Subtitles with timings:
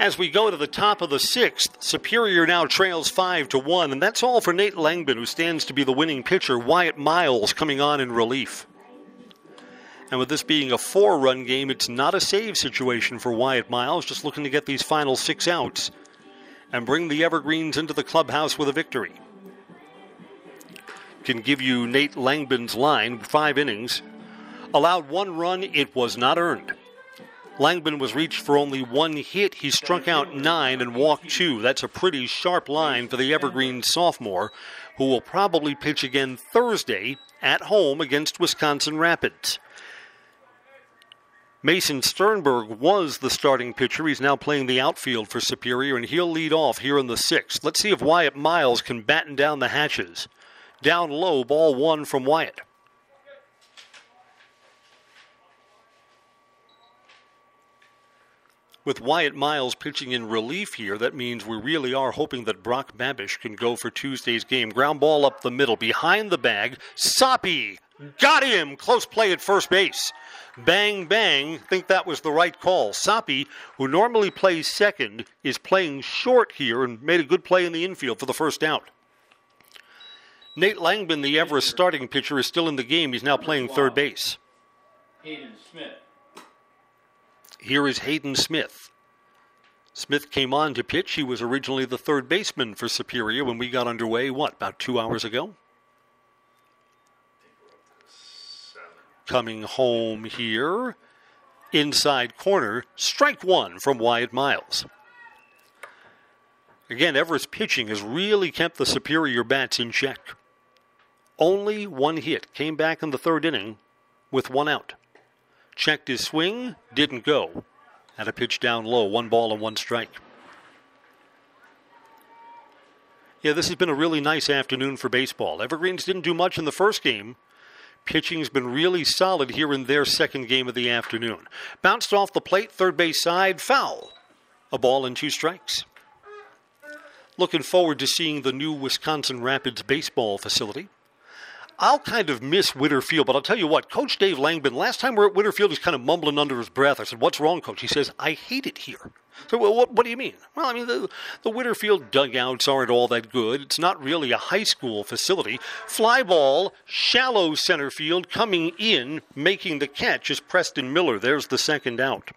[0.00, 3.92] As we go to the top of the sixth, Superior now trails five to one,
[3.92, 6.58] and that's all for Nate Langbin, who stands to be the winning pitcher.
[6.58, 8.66] Wyatt Miles coming on in relief.
[10.10, 13.68] And with this being a four run game, it's not a save situation for Wyatt
[13.68, 15.90] Miles, just looking to get these final six outs
[16.72, 19.12] and bring the Evergreens into the clubhouse with a victory.
[21.24, 24.00] Can give you Nate Langbin's line, five innings.
[24.72, 26.72] Allowed one run, it was not earned.
[27.60, 29.56] Langbin was reached for only one hit.
[29.56, 31.60] He struck out nine and walked two.
[31.60, 34.50] That's a pretty sharp line for the Evergreen sophomore,
[34.96, 39.58] who will probably pitch again Thursday at home against Wisconsin Rapids.
[41.62, 44.06] Mason Sternberg was the starting pitcher.
[44.06, 47.62] He's now playing the outfield for Superior, and he'll lead off here in the sixth.
[47.62, 50.28] Let's see if Wyatt Miles can batten down the hatches.
[50.80, 52.62] Down low, ball one from Wyatt.
[58.82, 62.96] With Wyatt Miles pitching in relief here, that means we really are hoping that Brock
[62.96, 64.70] Babish can go for Tuesday's game.
[64.70, 66.78] Ground ball up the middle, behind the bag.
[66.94, 67.78] Soppy
[68.18, 68.76] got him.
[68.76, 70.12] Close play at first base.
[70.56, 71.58] Bang, bang.
[71.58, 72.94] Think that was the right call.
[72.94, 77.72] Soppy, who normally plays second, is playing short here and made a good play in
[77.72, 78.90] the infield for the first out.
[80.56, 83.12] Nate Langbin, the Everest starting pitcher, is still in the game.
[83.12, 84.38] He's now playing third base.
[85.22, 85.98] Hayden Smith.
[87.60, 88.90] Here is Hayden Smith.
[89.92, 91.12] Smith came on to pitch.
[91.12, 94.98] He was originally the third baseman for Superior when we got underway, what, about two
[94.98, 95.54] hours ago?
[99.26, 100.96] Coming home here,
[101.70, 104.86] inside corner, strike one from Wyatt Miles.
[106.88, 110.34] Again, Everest pitching has really kept the Superior bats in check.
[111.38, 113.76] Only one hit came back in the third inning
[114.30, 114.94] with one out
[115.80, 117.64] checked his swing, didn't go.
[118.16, 120.10] Had a pitch down low, one ball and one strike.
[123.40, 125.62] Yeah, this has been a really nice afternoon for baseball.
[125.62, 127.36] Evergreens didn't do much in the first game.
[128.04, 131.48] Pitching's been really solid here in their second game of the afternoon.
[131.80, 134.12] Bounced off the plate, third base side, foul.
[134.70, 135.84] A ball and two strikes.
[137.38, 140.90] Looking forward to seeing the new Wisconsin Rapids baseball facility.
[141.82, 145.00] I'll kind of miss Witter Field, but I'll tell you what, Coach Dave Langbin, last
[145.00, 147.00] time we are at Witter Field, he's kind of mumbling under his breath.
[147.00, 147.80] I said, What's wrong, Coach?
[147.80, 149.12] He says, I hate it here.
[149.48, 150.34] So, well, what, what do you mean?
[150.54, 151.08] Well, I mean, the,
[151.42, 153.62] the Witter Field dugouts aren't all that good.
[153.62, 155.58] It's not really a high school facility.
[155.86, 161.18] Fly ball, shallow center field, coming in, making the catch is Preston Miller.
[161.18, 162.32] There's the second out.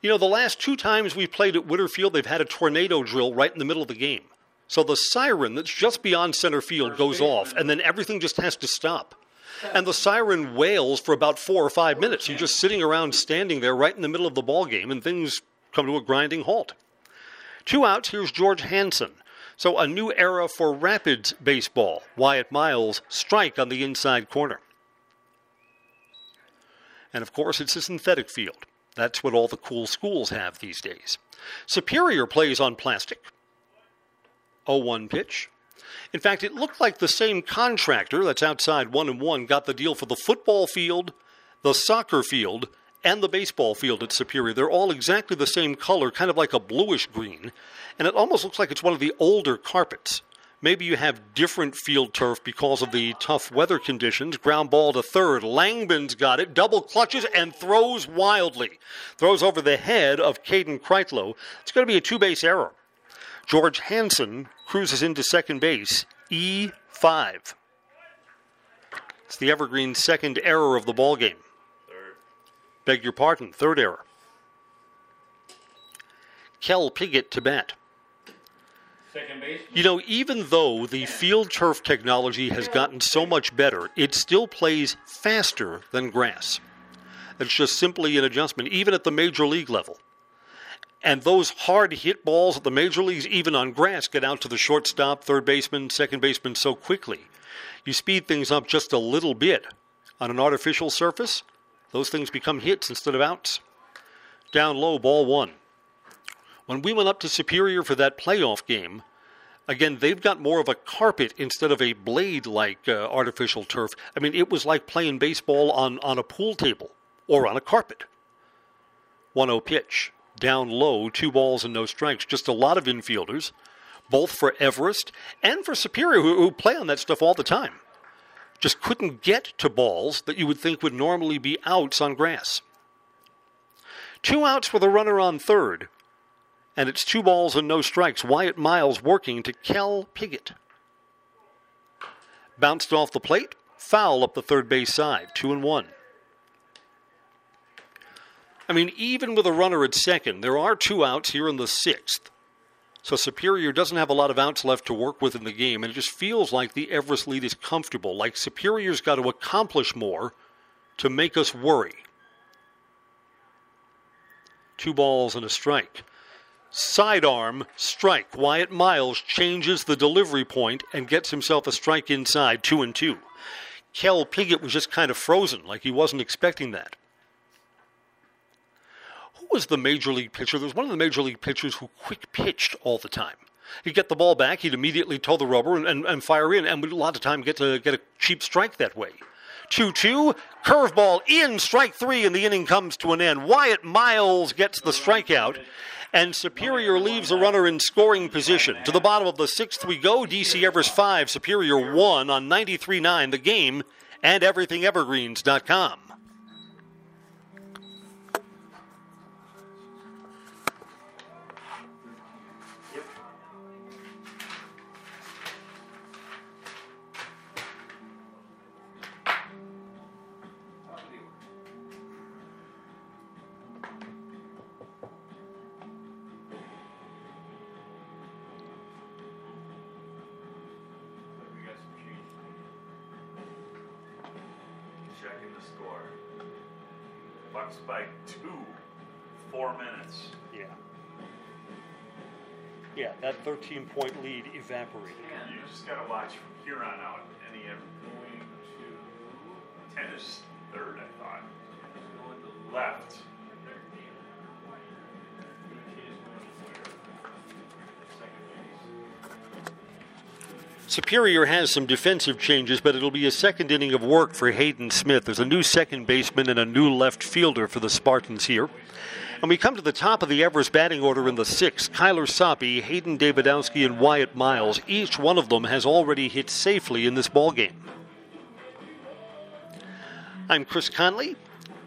[0.00, 3.02] You know, the last two times we played at Witter Field, they've had a tornado
[3.02, 4.22] drill right in the middle of the game.
[4.70, 8.54] So the siren that's just beyond center field goes off, and then everything just has
[8.58, 9.16] to stop.
[9.74, 12.28] And the siren wails for about four or five minutes.
[12.28, 15.02] You're just sitting around standing there right in the middle of the ball game, and
[15.02, 15.42] things
[15.72, 16.74] come to a grinding halt.
[17.64, 19.10] Two outs, here's George Hanson.
[19.56, 22.04] So a new era for Rapids baseball.
[22.16, 24.60] Wyatt Miles strike on the inside corner.
[27.12, 28.66] And of course, it's a synthetic field.
[28.94, 31.18] That's what all the cool schools have these days.
[31.66, 33.20] Superior plays on plastic.
[34.70, 35.50] 0 1 pitch.
[36.12, 39.74] In fact, it looked like the same contractor that's outside 1 and 1 got the
[39.74, 41.12] deal for the football field,
[41.62, 42.68] the soccer field,
[43.02, 44.54] and the baseball field at Superior.
[44.54, 47.52] They're all exactly the same color, kind of like a bluish green,
[47.98, 50.22] and it almost looks like it's one of the older carpets.
[50.62, 54.36] Maybe you have different field turf because of the tough weather conditions.
[54.36, 55.42] Ground ball to third.
[55.42, 56.52] Langbin's got it.
[56.52, 58.78] Double clutches and throws wildly.
[59.16, 61.34] Throws over the head of Caden Kreitlow.
[61.62, 62.72] It's going to be a two base error.
[63.46, 67.54] George Hanson cruises into second base, E5.
[69.26, 71.36] It's the Evergreen second error of the ball game.
[71.88, 72.16] Third.
[72.84, 74.04] Beg your pardon, third error.
[76.60, 77.72] Kel Piggott to bat.
[79.12, 79.60] Second base.
[79.72, 84.46] You know, even though the field turf technology has gotten so much better, it still
[84.46, 86.60] plays faster than grass.
[87.40, 89.98] It's just simply an adjustment, even at the major league level.
[91.02, 94.48] And those hard hit balls at the major leagues, even on grass, get out to
[94.48, 97.20] the shortstop, third baseman, second baseman so quickly.
[97.84, 99.66] You speed things up just a little bit.
[100.20, 101.42] On an artificial surface,
[101.92, 103.60] those things become hits instead of outs.
[104.52, 105.52] Down low, ball one.
[106.66, 109.02] When we went up to Superior for that playoff game,
[109.66, 113.92] again, they've got more of a carpet instead of a blade like uh, artificial turf.
[114.14, 116.90] I mean, it was like playing baseball on, on a pool table
[117.26, 118.04] or on a carpet.
[119.32, 122.24] 1 0 pitch down low, two balls and no strikes.
[122.24, 123.52] Just a lot of infielders,
[124.08, 125.12] both for Everest
[125.42, 127.74] and for Superior, who, who play on that stuff all the time.
[128.58, 132.60] Just couldn't get to balls that you would think would normally be outs on grass.
[134.22, 135.88] Two outs with a runner on third.
[136.76, 138.24] And it's two balls and no strikes.
[138.24, 140.52] Wyatt Miles working to Kel Piggott.
[142.58, 145.86] Bounced off the plate, foul up the third base side, two and one.
[148.70, 151.66] I mean, even with a runner at second, there are two outs here in the
[151.66, 152.30] sixth.
[153.02, 155.82] So Superior doesn't have a lot of outs left to work with in the game,
[155.82, 158.16] and it just feels like the Everest lead is comfortable.
[158.16, 160.34] Like Superior's got to accomplish more
[160.98, 161.94] to make us worry.
[164.76, 166.04] Two balls and a strike.
[166.70, 168.36] Sidearm strike.
[168.36, 173.18] Wyatt Miles changes the delivery point and gets himself a strike inside, two and two.
[173.92, 176.94] Kel Piggott was just kind of frozen, like he wasn't expecting that.
[179.52, 180.58] Was the major league pitcher?
[180.58, 183.36] There was one of the major league pitchers who quick pitched all the time.
[183.84, 186.66] He'd get the ball back, he'd immediately toe the rubber and, and, and fire in,
[186.66, 189.10] and a lot of time get to get a cheap strike that way.
[189.70, 193.44] 2 2, curveball in, strike three, and the inning comes to an end.
[193.44, 195.58] Wyatt Miles gets the strikeout,
[196.12, 198.76] and Superior leaves a runner in scoring position.
[198.84, 200.24] To the bottom of the sixth we go.
[200.24, 203.84] DC Everest 5, Superior 1 on 93 9, the game,
[204.22, 206.09] and everythingevergreens.com.
[235.30, 236.02] Checking the score.
[237.52, 238.64] Bucks by two,
[239.52, 240.28] four minutes.
[240.52, 240.64] Yeah.
[242.96, 245.16] Yeah, that 13 point lead evaporated.
[245.48, 247.20] You just gotta watch from here on out.
[247.52, 250.40] Any of Going to ten is
[250.72, 251.42] third, I thought.
[252.24, 253.18] going to Left.
[261.00, 264.90] Superior has some defensive changes, but it'll be a second inning of work for Hayden
[264.90, 265.24] Smith.
[265.24, 268.68] There's a new second baseman and a new left fielder for the Spartans here.
[269.40, 271.90] And we come to the top of the Everest batting order in the sixth.
[271.94, 274.78] Kyler Soppy, Hayden Davidowski, and Wyatt Miles.
[274.86, 277.82] Each one of them has already hit safely in this ball game.
[280.50, 281.34] I'm Chris Conley.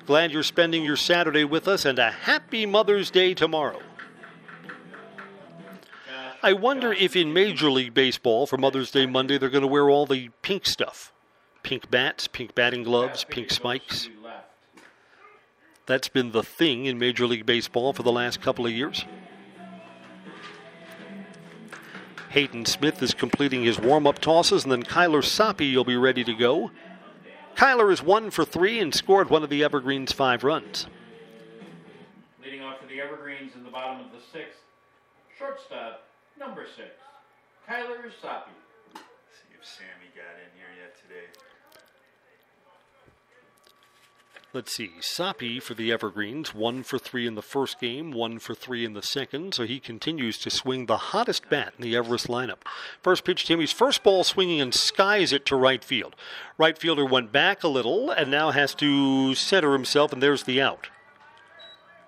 [0.08, 3.80] Glad you're spending your Saturday with us, and a happy Mother's Day tomorrow.
[6.46, 9.90] I wonder if in Major League Baseball for Mother's Day Monday they're going to wear
[9.90, 11.14] all the pink stuff
[11.64, 14.04] pink bats, pink batting gloves, pink spikes.
[14.04, 14.48] to the left.
[15.86, 19.06] That's been the thing in Major League Baseball for the last couple of years.
[22.32, 26.26] Hayden Smith is completing his warm up tosses, and then Kyler Soppy will be ready
[26.26, 26.72] to go.
[27.56, 30.88] Kyler is one for three and scored one of the Evergreens' five runs.
[32.44, 34.60] Leading off to the Evergreens in the bottom of the sixth.
[35.38, 36.04] Shortstop,
[36.40, 36.90] number six.
[37.70, 38.52] Kyler Soppy.
[38.96, 41.28] See if Sammy got in here yet today.
[44.54, 44.92] Let's see.
[45.02, 48.94] Soppy for the Evergreens, one for three in the first game, one for three in
[48.94, 49.56] the second.
[49.56, 52.60] So he continues to swing the hottest bat in the Everest lineup.
[53.02, 53.58] First pitch, to him.
[53.58, 56.16] Timmy's first ball swinging and skies it to right field.
[56.60, 60.62] Right fielder went back a little and now has to center himself, and there's the
[60.62, 60.90] out.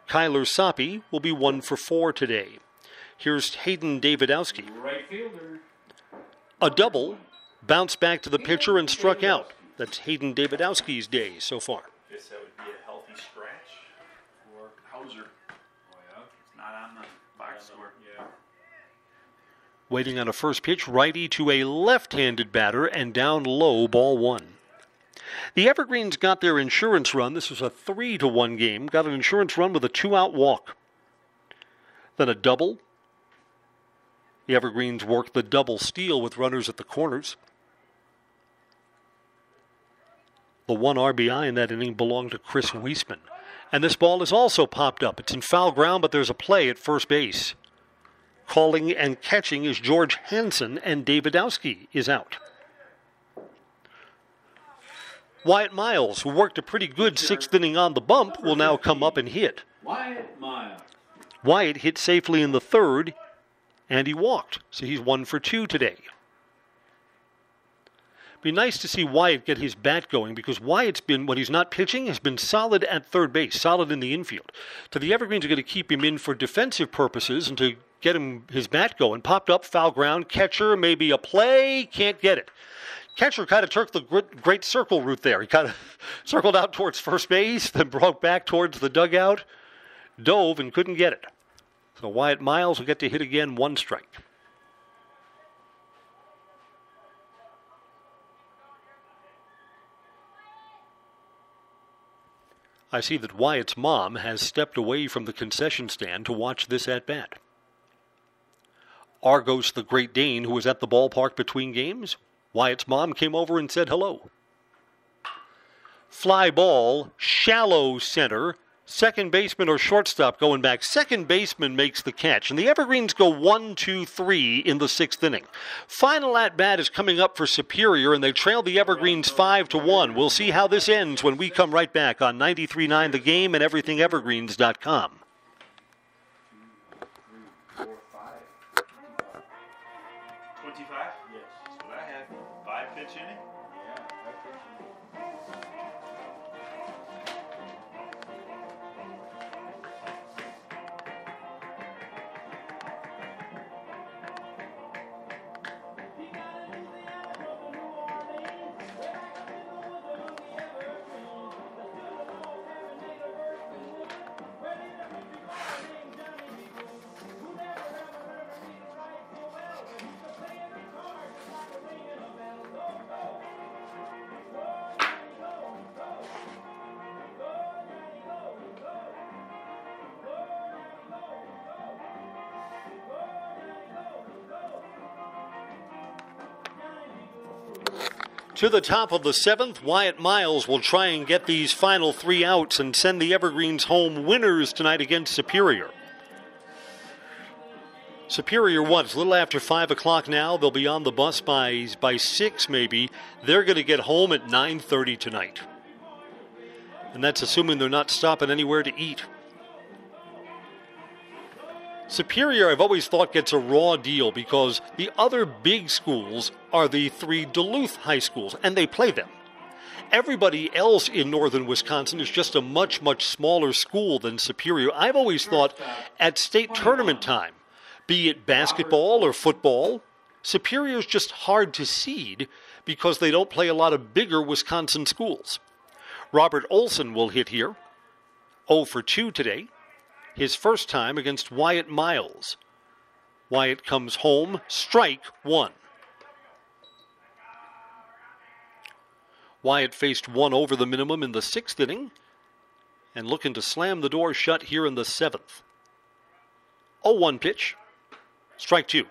[0.08, 2.60] Kyler Soppy will be one for four today.
[3.18, 4.66] Here's Hayden Davidowski.
[4.82, 5.60] Right fielder.
[6.62, 7.18] A double,
[7.66, 9.54] bounced back to the pitcher and struck out.
[9.78, 11.84] That's Hayden Davidowski's day so far.
[12.10, 13.50] Guess that would be a healthy scratch
[14.44, 15.28] for Hauser.
[15.50, 16.24] Oh, yeah.
[16.24, 17.08] It's not on the
[17.38, 17.94] box score.
[18.18, 18.26] Yeah.
[19.90, 24.18] Waiting on a first pitch, righty to a left handed batter and down low, ball
[24.18, 24.54] one.
[25.56, 27.34] The Evergreens got their insurance run.
[27.34, 28.88] This was a 3 to 1 game.
[28.88, 30.76] Got an insurance run with a two out walk.
[32.18, 32.80] Then a double.
[34.48, 37.36] The Evergreens worked the double steal with runners at the corners.
[40.68, 43.20] The one RBI in that inning belonged to Chris Weisman.
[43.72, 45.20] And this ball is also popped up.
[45.20, 47.56] It's in foul ground, but there's a play at first base.
[48.48, 52.38] Calling and catching is George Hansen, and Davidowski is out.
[55.44, 59.04] Wyatt Miles, who worked a pretty good sixth inning on the bump, will now come
[59.04, 59.64] up and hit.
[59.84, 60.82] Wyatt Miles.
[61.44, 63.14] Wyatt hit safely in the third,
[63.90, 65.98] and he walked, so he's one for two today.
[68.46, 71.72] Be nice to see Wyatt get his bat going because Wyatt's been, when he's not
[71.72, 74.52] pitching, has been solid at third base, solid in the infield.
[74.94, 78.16] So the Evergreens are going to keep him in for defensive purposes and to get
[78.16, 79.22] him his bat going.
[79.24, 82.52] Popped up, foul ground, catcher, maybe a play, can't get it.
[83.16, 85.42] Catcher kind of took the gr- great circle route there.
[85.42, 89.44] He kind of circled out towards first base, then broke back towards the dugout,
[90.22, 91.26] dove, and couldn't get it.
[92.00, 94.10] So Wyatt Miles will get to hit again, one strike.
[102.92, 106.88] I see that Wyatt's mom has stepped away from the concession stand to watch this
[106.88, 107.40] at bat.
[109.22, 112.16] Argos the Great Dane, who was at the ballpark between games,
[112.54, 114.30] Wyatt's mom came over and said hello.
[116.08, 120.84] Fly ball, shallow center, second baseman or shortstop going back.
[120.84, 125.24] Second baseman makes the catch, and the Evergreens go one, two, three in the sixth
[125.24, 125.46] inning.
[125.88, 129.78] Final at bat is coming up for Superior, and they trail the Evergreens five to
[129.78, 130.16] one.
[130.16, 133.64] We'll see how this ends when we come right back on 93.9 The Game and
[133.64, 135.25] EverythingEvergreens.com.
[188.56, 192.46] To the top of the seventh, Wyatt Miles will try and get these final three
[192.46, 195.90] outs and send the Evergreens home winners tonight against Superior.
[198.30, 198.82] Superior?
[199.02, 200.56] It's a little after five o'clock now.
[200.56, 203.10] They'll be on the bus by by six, maybe.
[203.44, 205.60] They're going to get home at nine thirty tonight,
[207.14, 209.26] and that's assuming they're not stopping anywhere to eat.
[212.08, 217.10] Superior, I've always thought, gets a raw deal because the other big schools are the
[217.10, 219.30] three Duluth high schools, and they play them.
[220.12, 224.92] Everybody else in northern Wisconsin is just a much, much smaller school than Superior.
[224.94, 225.78] I've always thought
[226.20, 227.54] at state tournament time,
[228.06, 230.04] be it basketball or football,
[230.44, 232.48] Superior is just hard to seed
[232.86, 235.60] because they don't play a lot of bigger Wisconsin schools.
[236.32, 237.76] Robert Olson will hit here.
[238.68, 239.70] 0 for 2 today
[240.36, 242.58] his first time against Wyatt Miles.
[243.50, 245.72] Wyatt comes home, strike one.
[249.64, 252.12] Wyatt faced one over the minimum in the sixth inning
[253.16, 255.64] and looking to slam the door shut here in the seventh.
[257.04, 257.76] 0 1 pitch,
[258.58, 259.06] strike two.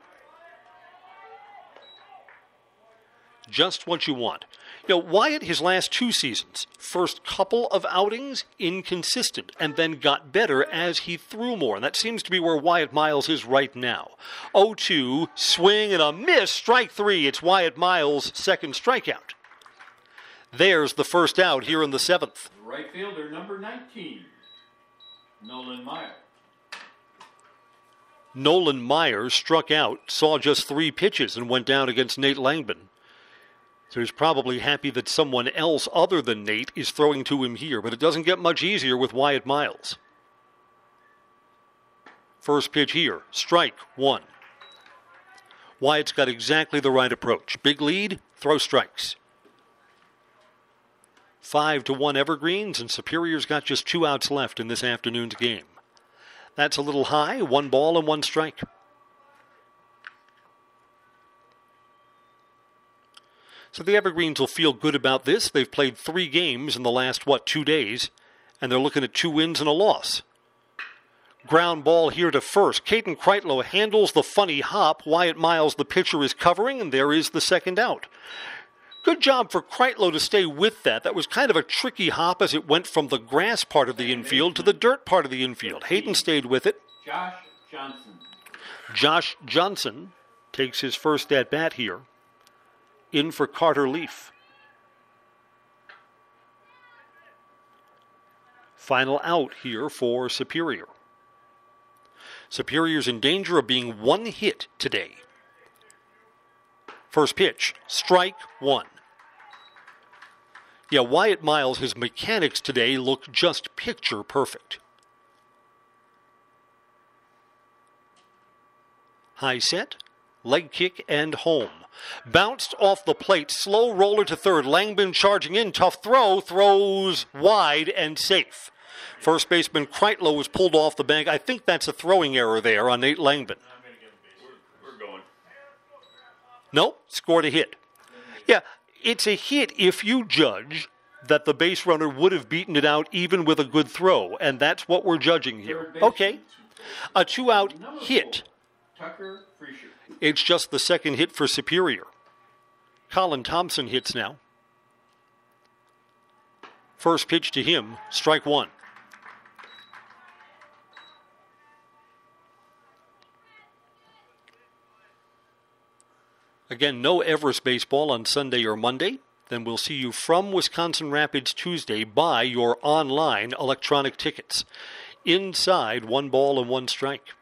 [3.50, 4.44] Just what you want.
[4.86, 10.64] Know, Wyatt, his last two seasons, first couple of outings, inconsistent, and then got better
[10.70, 11.76] as he threw more.
[11.76, 14.10] And that seems to be where Wyatt Miles is right now.
[14.54, 17.26] 0 2, swing and a miss, strike three.
[17.26, 19.32] It's Wyatt Miles' second strikeout.
[20.52, 22.50] There's the first out here in the seventh.
[22.62, 24.20] Right fielder number 19,
[25.42, 26.12] Nolan Meyer.
[28.34, 32.88] Nolan Myers struck out, saw just three pitches, and went down against Nate Langbin.
[33.94, 37.80] So he's probably happy that someone else other than Nate is throwing to him here,
[37.80, 39.98] but it doesn't get much easier with Wyatt Miles.
[42.40, 44.22] First pitch here, strike one.
[45.78, 47.56] Wyatt's got exactly the right approach.
[47.62, 49.14] Big lead, throw strikes.
[51.40, 55.66] Five to one Evergreens, and Superior's got just two outs left in this afternoon's game.
[56.56, 58.60] That's a little high, one ball and one strike.
[63.74, 65.50] So the Evergreens will feel good about this.
[65.50, 68.08] They've played three games in the last, what, two days,
[68.60, 70.22] and they're looking at two wins and a loss.
[71.48, 72.86] Ground ball here to first.
[72.86, 75.04] Caden Kreitlow handles the funny hop.
[75.04, 78.06] Wyatt Miles, the pitcher, is covering, and there is the second out.
[79.04, 81.02] Good job for Kreitlow to stay with that.
[81.02, 83.96] That was kind of a tricky hop as it went from the grass part of
[83.96, 85.86] the infield to the dirt part of the infield.
[85.86, 86.80] Hayden stayed with it.
[87.04, 87.34] Josh
[87.72, 88.12] Johnson.
[88.94, 90.12] Josh Johnson
[90.52, 92.02] takes his first at bat here
[93.14, 94.32] in for Carter Leaf.
[98.74, 100.86] Final out here for Superior.
[102.50, 105.16] Superior's in danger of being one hit today.
[107.08, 108.86] First pitch, strike one.
[110.90, 114.80] Yeah, Wyatt Miles, his mechanics today look just picture perfect.
[119.36, 119.96] High set,
[120.44, 121.70] leg kick, and home.
[122.26, 124.64] Bounced off the plate, slow roller to third.
[124.64, 128.70] Langbin charging in, tough throw, throws wide and safe.
[129.18, 131.28] First baseman Kreitlow was pulled off the bank.
[131.28, 133.56] I think that's a throwing error there on Nate Langbin.
[136.72, 137.76] Nope, scored a hit.
[138.46, 138.60] Yeah,
[139.02, 140.88] it's a hit if you judge
[141.26, 144.58] that the base runner would have beaten it out even with a good throw, and
[144.58, 145.94] that's what we're judging here.
[146.02, 146.40] Okay,
[147.14, 148.42] a two out hit.
[148.98, 149.93] Tucker Freischer.
[150.20, 152.04] It's just the second hit for Superior.
[153.10, 154.36] Colin Thompson hits now.
[156.96, 158.68] First pitch to him, strike one.
[166.70, 169.18] Again, no Everest baseball on Sunday or Monday.
[169.48, 172.04] Then we'll see you from Wisconsin Rapids Tuesday.
[172.04, 174.64] Buy your online electronic tickets.
[175.24, 177.34] Inside, one ball and one strike.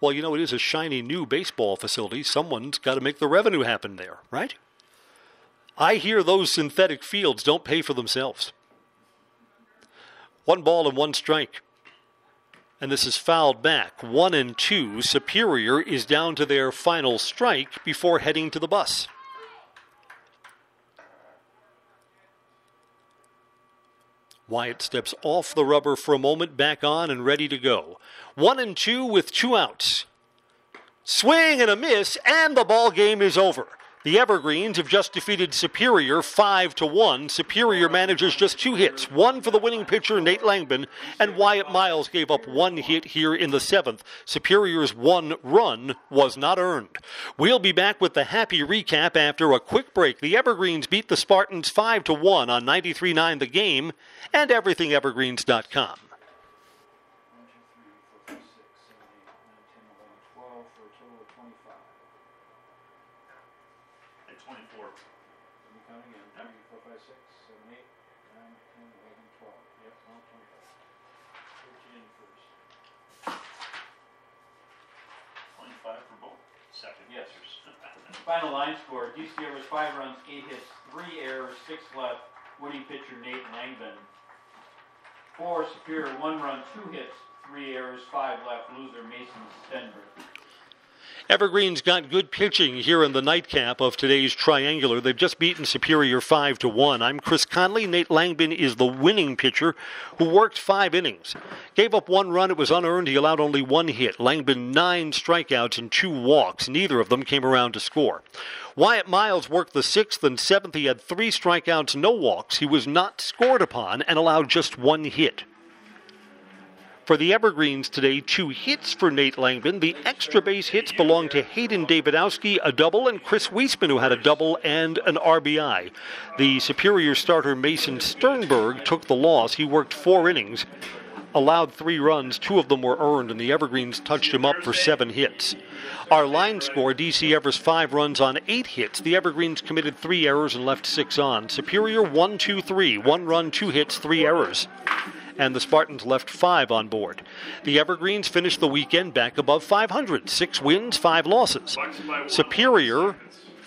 [0.00, 2.22] Well, you know, it is a shiny new baseball facility.
[2.22, 4.54] Someone's got to make the revenue happen there, right?
[5.76, 8.52] I hear those synthetic fields don't pay for themselves.
[10.44, 11.62] One ball and one strike.
[12.80, 14.02] And this is fouled back.
[14.02, 15.02] One and two.
[15.02, 19.08] Superior is down to their final strike before heading to the bus.
[24.48, 27.98] Wyatt steps off the rubber for a moment, back on and ready to go.
[28.34, 30.06] One and two with two outs.
[31.04, 33.66] Swing and a miss, and the ball game is over.
[34.08, 37.28] The Evergreens have just defeated Superior 5 to 1.
[37.28, 40.86] Superior manages just two hits, one for the winning pitcher Nate Langbin,
[41.20, 44.00] and Wyatt Miles gave up one hit here in the 7th.
[44.24, 46.96] Superior's one run was not earned.
[47.36, 50.20] We'll be back with the happy recap after a quick break.
[50.20, 53.92] The Evergreens beat the Spartans 5 to 1 on 93.9 The Game
[54.32, 55.98] and everythingevergreens.com.
[57.28, 61.20] One, two, three, four, five, six, seven, eight, nine, ten, eleven, twelve, for a total
[61.20, 61.84] of twenty-five.
[64.32, 64.88] At 24.
[64.88, 66.24] Let me count again.
[66.40, 67.88] Three, four, five, six, seven, eight,
[68.32, 69.60] nine, ten, eleven, twelve.
[69.84, 70.72] Yep, all twenty-five.
[71.68, 72.48] Put you in first.
[75.60, 76.40] 25 for both.
[76.72, 77.08] Second.
[77.12, 77.28] Yes.
[78.24, 82.26] Final line score, DC Everest five runs, eight hits, three errors, six left.
[82.60, 83.94] Winning pitcher Nate Langbin.
[85.36, 87.14] Four Superior, one run, two hits,
[87.46, 88.76] three errors, five left.
[88.76, 90.37] Loser Mason Stenberg.
[91.28, 94.98] Evergreen's got good pitching here in the nightcap of today's triangular.
[94.98, 97.02] They've just beaten Superior 5 to 1.
[97.02, 97.86] I'm Chris Conley.
[97.86, 99.76] Nate Langbin is the winning pitcher
[100.16, 101.34] who worked 5 innings.
[101.74, 103.08] Gave up one run, it was unearned.
[103.08, 104.16] He allowed only one hit.
[104.16, 106.66] Langbin 9 strikeouts and 2 walks.
[106.66, 108.22] Neither of them came around to score.
[108.74, 110.74] Wyatt Miles worked the 6th and 7th.
[110.74, 112.58] He had 3 strikeouts, no walks.
[112.58, 115.44] He was not scored upon and allowed just one hit.
[117.08, 119.80] For the Evergreens today, two hits for Nate Langbin.
[119.80, 124.12] The extra base hits belong to Hayden Davidowski, a double, and Chris Weisman, who had
[124.12, 125.90] a double and an RBI.
[126.36, 129.54] The Superior starter Mason Sternberg took the loss.
[129.54, 130.66] He worked four innings,
[131.34, 132.38] allowed three runs.
[132.38, 135.56] Two of them were earned, and the Evergreens touched him up for seven hits.
[136.10, 139.00] Our line score DC Everest five runs on eight hits.
[139.00, 141.48] The Evergreens committed three errors and left six on.
[141.48, 142.98] Superior one, two, three.
[142.98, 144.68] One run, two hits, three errors
[145.38, 147.22] and the Spartans left five on board.
[147.64, 151.78] The Evergreens finished the weekend back above 500, six wins, five losses.
[152.26, 153.16] Superior,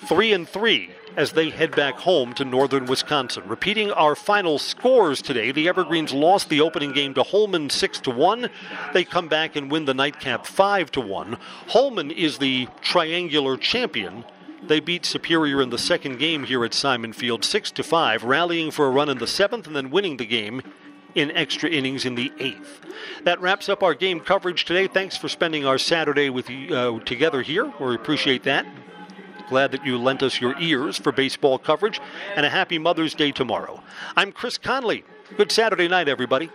[0.06, 3.44] three and three as they head back home to northern Wisconsin.
[3.48, 8.12] Repeating our final scores today, the Evergreens lost the opening game to Holmen 6 to
[8.12, 8.50] 1.
[8.94, 11.38] They come back and win the nightcap 5 to 1.
[11.68, 14.24] Holmen is the triangular champion.
[14.64, 18.72] They beat Superior in the second game here at Simon Field 6 to 5, rallying
[18.72, 20.62] for a run in the 7th and then winning the game
[21.16, 22.82] in extra innings in the eighth.
[23.24, 24.88] That wraps up our game coverage today.
[24.88, 27.72] Thanks for spending our Saturday with you, uh, together here.
[27.80, 28.66] We appreciate that.
[29.50, 32.00] Glad that you lent us your ears for baseball coverage,
[32.36, 33.84] and a happy Mother's Day tomorrow.
[34.16, 35.04] I'm Chris Conley.
[35.36, 36.50] Good Saturday night, everybody.